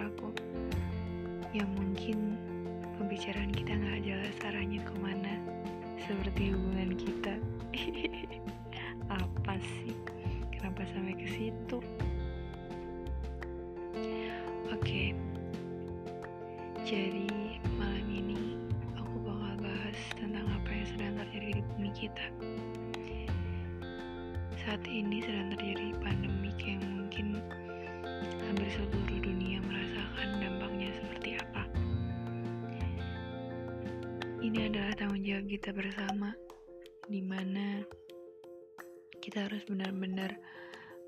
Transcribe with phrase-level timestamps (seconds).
[0.00, 0.32] suaraku.
[1.52, 2.18] Yang mungkin
[2.96, 5.36] pembicaraan kita gak jelas arahnya ke mana.
[6.00, 7.34] Seperti hubungan kita.
[9.20, 9.92] Apa sih?
[10.56, 11.78] Kenapa sampai ke situ?
[14.72, 15.12] Oke.
[16.88, 17.28] Jadi
[17.76, 18.56] malam ini
[18.96, 22.26] aku bakal bahas tentang apa yang sedang terjadi di bumi kita.
[24.64, 27.26] Saat ini sedang terjadi pandemi yang mungkin
[28.48, 29.19] hampir seluruh
[34.50, 36.34] Ini adalah tanggung jawab kita bersama,
[37.06, 37.86] di mana
[39.22, 40.34] kita harus benar-benar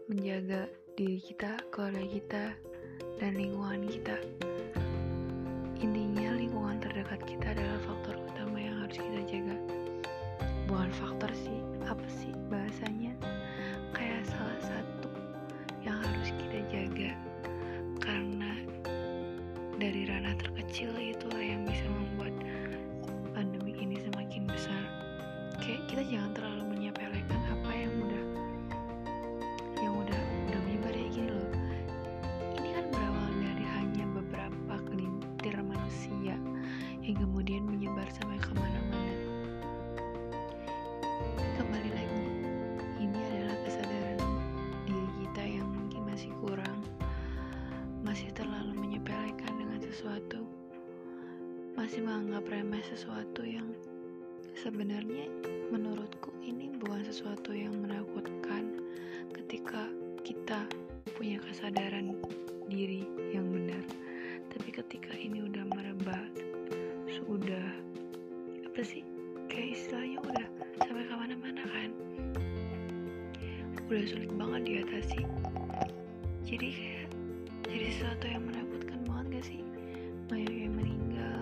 [0.06, 2.44] menjaga diri kita, keluarga kita,
[3.18, 4.14] dan lingkungan kita.
[5.82, 9.56] Intinya lingkungan terdekat kita adalah faktor utama yang harus kita jaga.
[10.70, 13.10] Bukan faktor sih, apa sih bahasanya?
[13.90, 15.10] Kayak salah satu
[15.82, 17.10] yang harus kita jaga.
[17.98, 18.54] Karena
[19.82, 21.11] dari ranah terkecil itulah
[25.92, 28.24] kita jangan terlalu menyepelekan apa yang udah
[29.84, 31.52] yang udah udah menyebar ya gini loh.
[32.56, 36.40] Ini kan berawal dari hanya beberapa gelintir manusia
[37.04, 39.16] yang kemudian menyebar sampai ke mana-mana.
[41.60, 42.24] Kembali lagi,
[42.96, 44.24] ini adalah kesadaran
[44.88, 46.80] diri kita yang mungkin masih kurang,
[48.00, 50.40] masih terlalu menyepelekan dengan sesuatu,
[51.76, 53.68] masih menganggap remeh sesuatu yang
[54.62, 55.26] sebenarnya
[55.74, 58.78] menurutku ini bukan sesuatu yang menakutkan
[59.34, 59.90] ketika
[60.22, 60.62] kita
[61.18, 62.14] punya kesadaran
[62.70, 63.02] diri
[63.34, 63.82] yang benar.
[64.54, 66.30] Tapi ketika ini udah merebak,
[67.10, 67.74] sudah
[68.62, 69.02] apa sih?
[69.50, 70.46] Kayak istilahnya udah
[70.86, 71.90] sampai ke mana-mana kan?
[73.90, 75.26] Udah sulit banget diatasi.
[76.46, 77.10] Jadi kayak
[77.66, 79.60] jadi sesuatu yang menakutkan banget gak sih?
[80.30, 81.41] Banyak yang meninggal,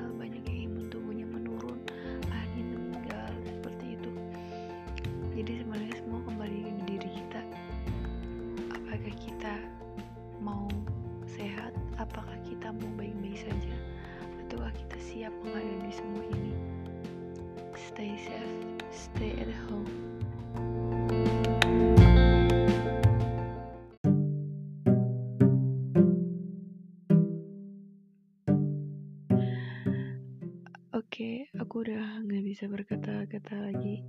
[31.21, 34.01] Oke, aku udah nggak bisa berkata-kata lagi.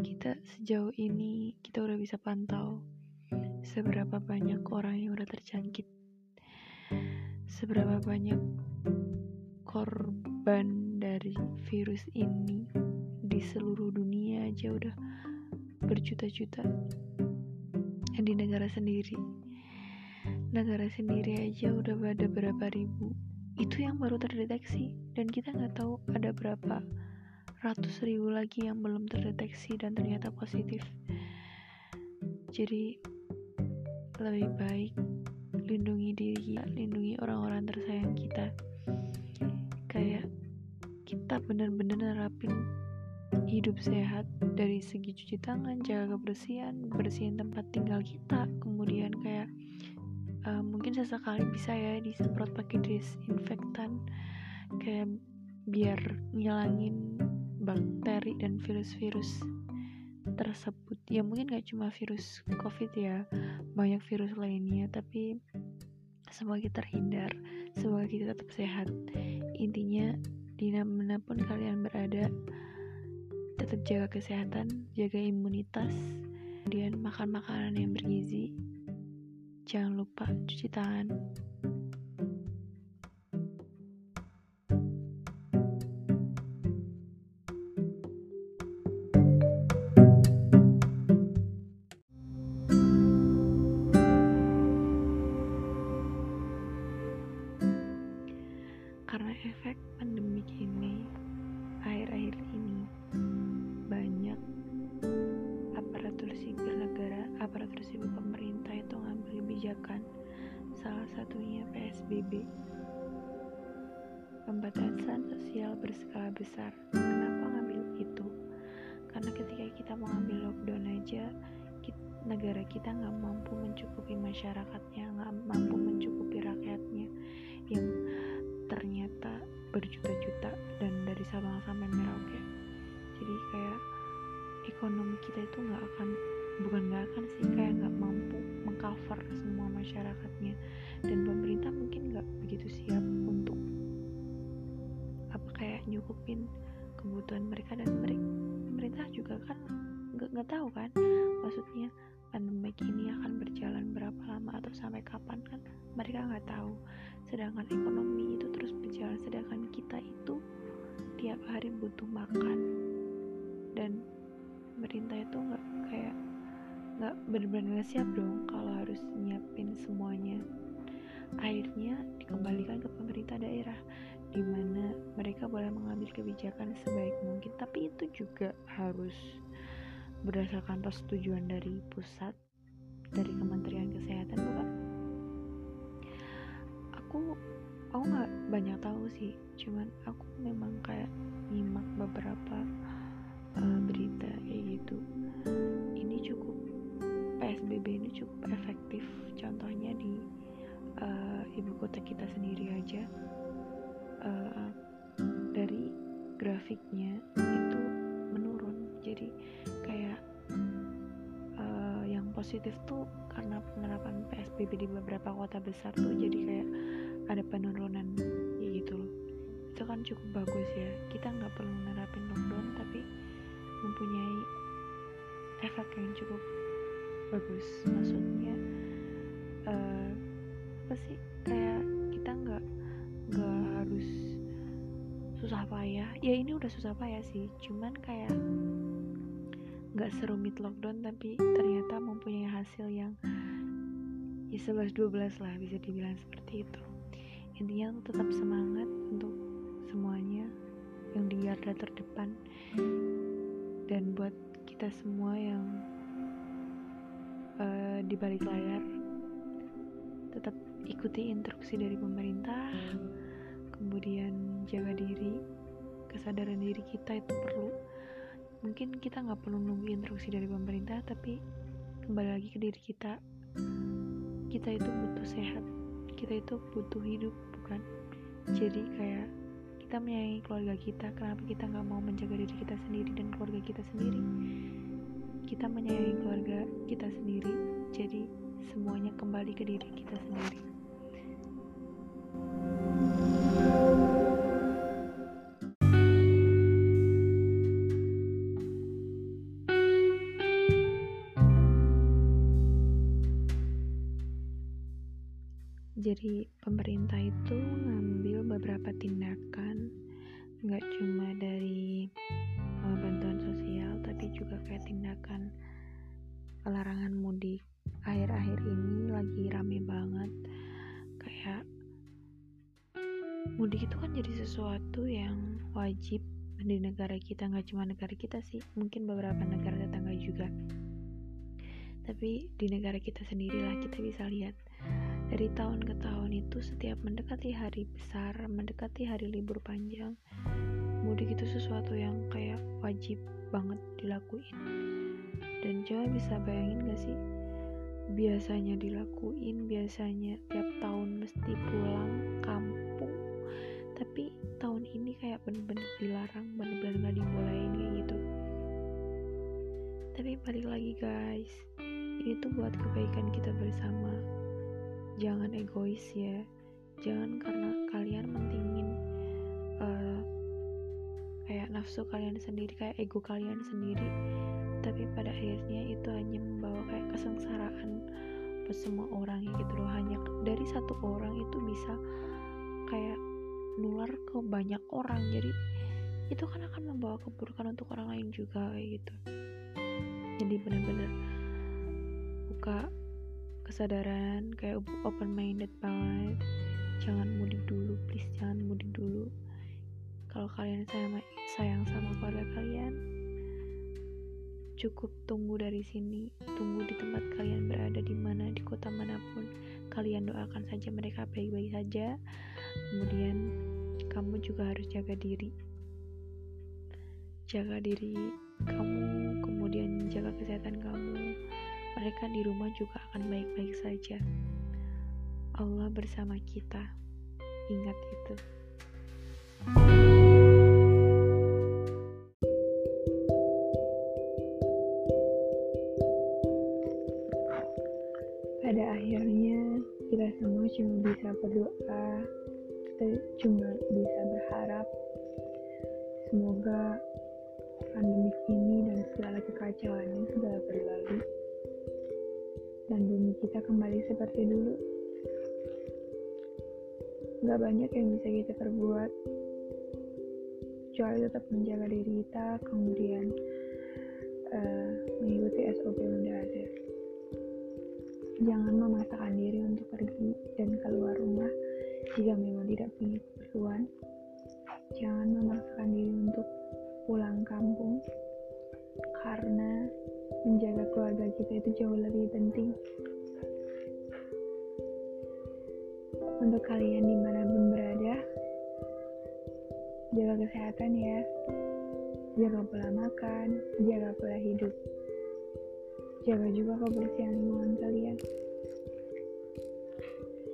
[0.00, 2.80] Kita sejauh ini kita udah bisa pantau
[3.60, 5.84] seberapa banyak orang yang udah terjangkit,
[7.52, 8.40] seberapa banyak
[9.68, 11.36] korban dari
[11.68, 12.64] virus ini
[13.20, 14.96] di seluruh dunia aja udah
[15.84, 16.64] berjuta-juta.
[18.16, 19.20] Di negara sendiri,
[20.48, 26.00] negara sendiri aja udah ada berapa ribu itu yang baru terdeteksi dan kita nggak tahu
[26.12, 26.80] ada berapa
[27.62, 30.82] ratus ribu lagi yang belum terdeteksi dan ternyata positif.
[32.52, 32.98] Jadi
[34.18, 34.92] lebih baik
[35.62, 38.46] lindungi diri kita lindungi orang-orang tersayang kita.
[39.86, 40.26] Kayak
[41.06, 42.52] kita bener-bener nerapin
[43.46, 44.24] hidup sehat
[44.56, 48.48] dari segi cuci tangan jaga kebersihan bersihin tempat tinggal kita.
[48.60, 49.48] Kemudian kayak
[50.46, 54.02] uh, mungkin sesekali bisa ya disemprot pakai disinfektan.
[54.80, 55.14] Kayak
[55.68, 56.00] biar
[56.32, 57.20] ngilangin
[57.62, 59.42] bakteri dan virus-virus
[60.34, 60.98] tersebut.
[61.06, 63.26] Ya mungkin gak cuma virus covid ya
[63.74, 65.38] banyak virus lainnya tapi
[66.32, 67.30] semoga kita terhindar
[67.76, 68.88] semoga kita tetap sehat.
[69.58, 70.16] Intinya
[70.62, 72.30] di mana pun kalian berada
[73.58, 75.90] tetap jaga kesehatan jaga imunitas
[76.62, 78.54] kemudian makan makanan yang bergizi
[79.66, 81.06] jangan lupa cuci tangan.
[112.12, 112.44] PSBB
[114.44, 116.68] pembatasan sosial berskala besar.
[116.92, 118.28] Kenapa ngambil itu?
[119.08, 121.24] Karena ketika kita mau ngambil lockdown aja
[121.80, 127.08] kita, negara kita nggak mampu mencukupi masyarakatnya nggak mampu mencukupi rakyatnya.
[127.72, 127.86] Yang
[128.68, 129.32] ternyata
[129.72, 130.52] berjuta-juta
[130.84, 132.40] dan dari Sabang sampai Merauke.
[133.16, 133.80] Jadi kayak
[134.68, 136.08] ekonomi kita itu nggak akan
[136.60, 138.38] bukan nggak akan sih kayak nggak mampu
[138.68, 140.54] mengcover semua masyarakatnya.
[141.02, 143.56] Dan pemerintah mungkin nggak begitu siap untuk
[145.32, 146.44] apa kayak nyukupin
[147.00, 148.28] kebutuhan mereka dan mereka
[148.68, 149.58] pemerintah juga kan
[150.12, 150.92] nggak nggak tahu kan
[151.40, 151.88] maksudnya
[152.32, 155.60] pandemi ini akan berjalan berapa lama atau sampai kapan kan
[155.92, 156.72] mereka nggak tahu.
[157.28, 160.40] Sedangkan ekonomi itu terus berjalan sedangkan kita itu
[161.20, 162.58] tiap hari butuh makan.
[163.76, 164.00] Dan
[164.76, 166.16] pemerintah itu nggak kayak
[167.00, 170.40] nggak benar-benar siap dong kalau harus nyiapin semuanya.
[171.40, 173.78] Akhirnya dikembalikan ke pemerintah daerah
[174.32, 177.52] di mana mereka boleh mengambil kebijakan sebaik mungkin.
[177.56, 179.14] Tapi itu juga harus
[180.24, 182.32] berdasarkan persetujuan dari pusat
[183.12, 184.68] dari Kementerian Kesehatan bukan?
[186.96, 187.16] Aku
[187.92, 189.32] aku nggak banyak tahu sih.
[189.60, 191.08] Cuman aku memang kayak
[191.52, 192.58] nyimak beberapa
[193.60, 193.80] uh,
[197.72, 199.00] PSBB ini cukup efektif.
[199.40, 200.20] Contohnya di
[201.00, 203.00] uh, ibu kota kita sendiri aja.
[204.20, 204.68] Uh,
[205.56, 205.88] dari
[206.36, 207.80] grafiknya itu
[208.28, 208.92] menurun.
[209.00, 209.32] Jadi
[209.88, 210.20] kayak
[211.56, 216.68] uh, yang positif tuh karena penerapan PSBB di beberapa kota besar tuh jadi kayak
[217.32, 218.04] ada penurunan
[218.60, 219.10] ya gitu loh.
[219.72, 220.92] Itu kan cukup bagus ya.
[221.08, 223.00] Kita nggak perlu menerapin lockdown tapi
[223.80, 224.36] mempunyai
[225.64, 226.61] efek yang cukup
[227.32, 228.54] bagus maksudnya
[229.64, 230.12] uh,
[230.84, 231.16] apa sih
[231.48, 231.80] kayak
[232.12, 232.64] kita nggak
[233.32, 234.08] nggak harus
[235.42, 236.06] susah payah.
[236.22, 238.30] Ya ini udah susah payah sih cuman kayak
[239.96, 243.12] nggak serumit lockdown tapi ternyata mempunyai hasil yang
[244.52, 246.82] ya 11-12 lah bisa dibilang seperti itu.
[247.58, 249.34] Intinya tetap semangat untuk
[249.90, 250.46] semuanya
[251.18, 252.30] yang di garda terdepan.
[253.90, 254.32] Dan buat
[254.70, 255.64] kita semua yang
[257.60, 258.80] uh, di balik layar.
[260.32, 260.54] Tetap
[260.88, 262.72] ikuti instruksi dari pemerintah.
[263.76, 265.36] Kemudian jaga diri.
[266.08, 267.68] Kesadaran diri kita itu perlu.
[268.62, 271.40] Mungkin kita nggak perlu nunggu instruksi dari pemerintah tapi
[272.06, 273.18] kembali lagi ke diri kita.
[274.52, 275.64] Kita itu butuh sehat.
[276.14, 277.80] Kita itu butuh hidup bukan?
[278.54, 279.26] Jadi kayak
[279.82, 281.06] kita menyayangi keluarga kita.
[281.16, 284.20] Kenapa kita nggak mau menjaga diri kita sendiri dan keluarga kita sendiri
[285.52, 287.52] kita menyayangi keluarga kita sendiri
[287.92, 288.24] jadi
[288.72, 290.60] semuanya kembali ke diri kita sendiri.
[306.00, 309.92] Jadi pemerintah itu ngambil beberapa tindakan
[310.64, 312.08] nggak cuma dari
[312.88, 313.41] uh, bantuan
[314.22, 315.50] tapi juga kayak tindakan
[316.62, 317.58] larangan mudik
[318.06, 320.30] akhir-akhir ini lagi rame banget.
[321.18, 321.66] Kayak
[323.58, 326.22] mudik itu kan jadi sesuatu yang wajib
[326.62, 330.46] di negara kita nggak cuma negara kita sih mungkin beberapa negara tetangga juga.
[332.06, 334.54] Tapi di negara kita sendirilah kita bisa lihat
[335.34, 340.14] dari tahun ke tahun itu setiap mendekati hari besar, mendekati hari libur panjang,
[341.02, 343.18] mudik itu sesuatu yang kayak wajib
[343.52, 344.56] banget dilakuin.
[345.60, 347.18] Dan coba bisa bayangin gak sih?
[348.16, 353.14] Biasanya dilakuin, biasanya tiap tahun mesti pulang kampung.
[354.00, 358.16] Tapi tahun ini kayak bener-bener dilarang, bener-bener gak dibolehin kayak gitu.
[360.16, 361.52] Tapi balik lagi guys,
[362.24, 364.12] ini tuh buat kebaikan kita bersama
[365.20, 366.40] jangan egois ya
[367.04, 368.91] jangan karena kalian mentingin
[371.82, 374.06] nafsu kalian sendiri kayak ego kalian sendiri.
[374.86, 378.06] Tapi pada akhirnya itu hanya membawa kayak kesengsaraan
[378.62, 379.90] buat semua orang gitu loh.
[379.90, 380.14] Hanya
[380.46, 381.98] dari satu orang itu bisa
[382.86, 383.18] kayak
[383.82, 385.26] nular ke banyak orang.
[385.34, 385.50] Jadi
[386.30, 389.14] itu kan akan membawa keburukan untuk orang lain juga kayak gitu.
[390.38, 391.10] Jadi benar-benar
[392.46, 392.78] buka
[393.66, 396.38] kesadaran kayak open minded banget.
[397.02, 399.26] Jangan mudik dulu please jangan mudik dulu.
[400.30, 401.20] Kalau kalian sayang,
[401.56, 402.92] sayang sama keluarga kalian
[404.80, 409.46] cukup tunggu dari sini tunggu di tempat kalian berada di mana di kota mana pun
[409.92, 412.16] kalian doakan saja mereka baik-baik saja
[412.90, 413.36] kemudian
[414.10, 415.52] kamu juga harus jaga diri
[417.46, 418.16] jaga diri
[418.64, 419.00] kamu
[419.44, 421.36] kemudian jaga kesehatan kamu
[421.92, 424.18] mereka di rumah juga akan baik-baik saja.
[425.60, 426.82] Allah bersama kita.
[427.70, 428.34] Ingat itu.
[438.72, 442.08] Pada akhirnya kita semua cuma bisa berdoa.
[442.88, 443.04] Kita
[443.44, 444.86] cuma bisa berharap
[446.32, 446.96] semoga
[447.92, 451.20] pandemi ini dan segala kekacauannya sudah berlalu
[452.88, 454.74] dan bumi kita kembali seperti dulu.
[457.44, 459.10] Gak banyak yang bisa kita perbuat
[460.88, 463.36] kecuali tetap menjaga diri kita kemudian
[464.48, 466.81] uh, mengikuti SOP yang udah ada
[468.40, 471.52] jangan memaksakan diri untuk pergi dan keluar rumah
[472.16, 473.82] jika memang tidak punya keperluan.
[474.96, 476.46] Jangan memaksakan diri untuk
[477.04, 478.00] pulang kampung
[479.20, 479.84] karena
[480.48, 482.72] menjaga keluarga kita itu jauh lebih penting.
[486.42, 488.14] Untuk kalian di mana pun berada
[490.16, 491.20] jaga kesehatan ya.
[492.32, 494.72] Jaga pola makan jaga pola hidup
[496.22, 498.16] jaga juga kebersihan lingkungan kalian.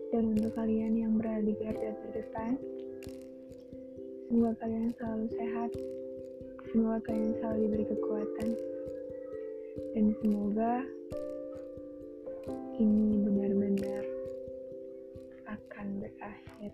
[0.09, 2.57] Dan untuk kalian yang berada di garda terdepan
[4.29, 5.71] semoga kalian selalu sehat.
[6.69, 8.49] Semoga kalian selalu diberi kekuatan.
[9.93, 10.73] Dan semoga
[12.81, 14.05] ini benar-benar
[15.49, 16.73] akan berakhir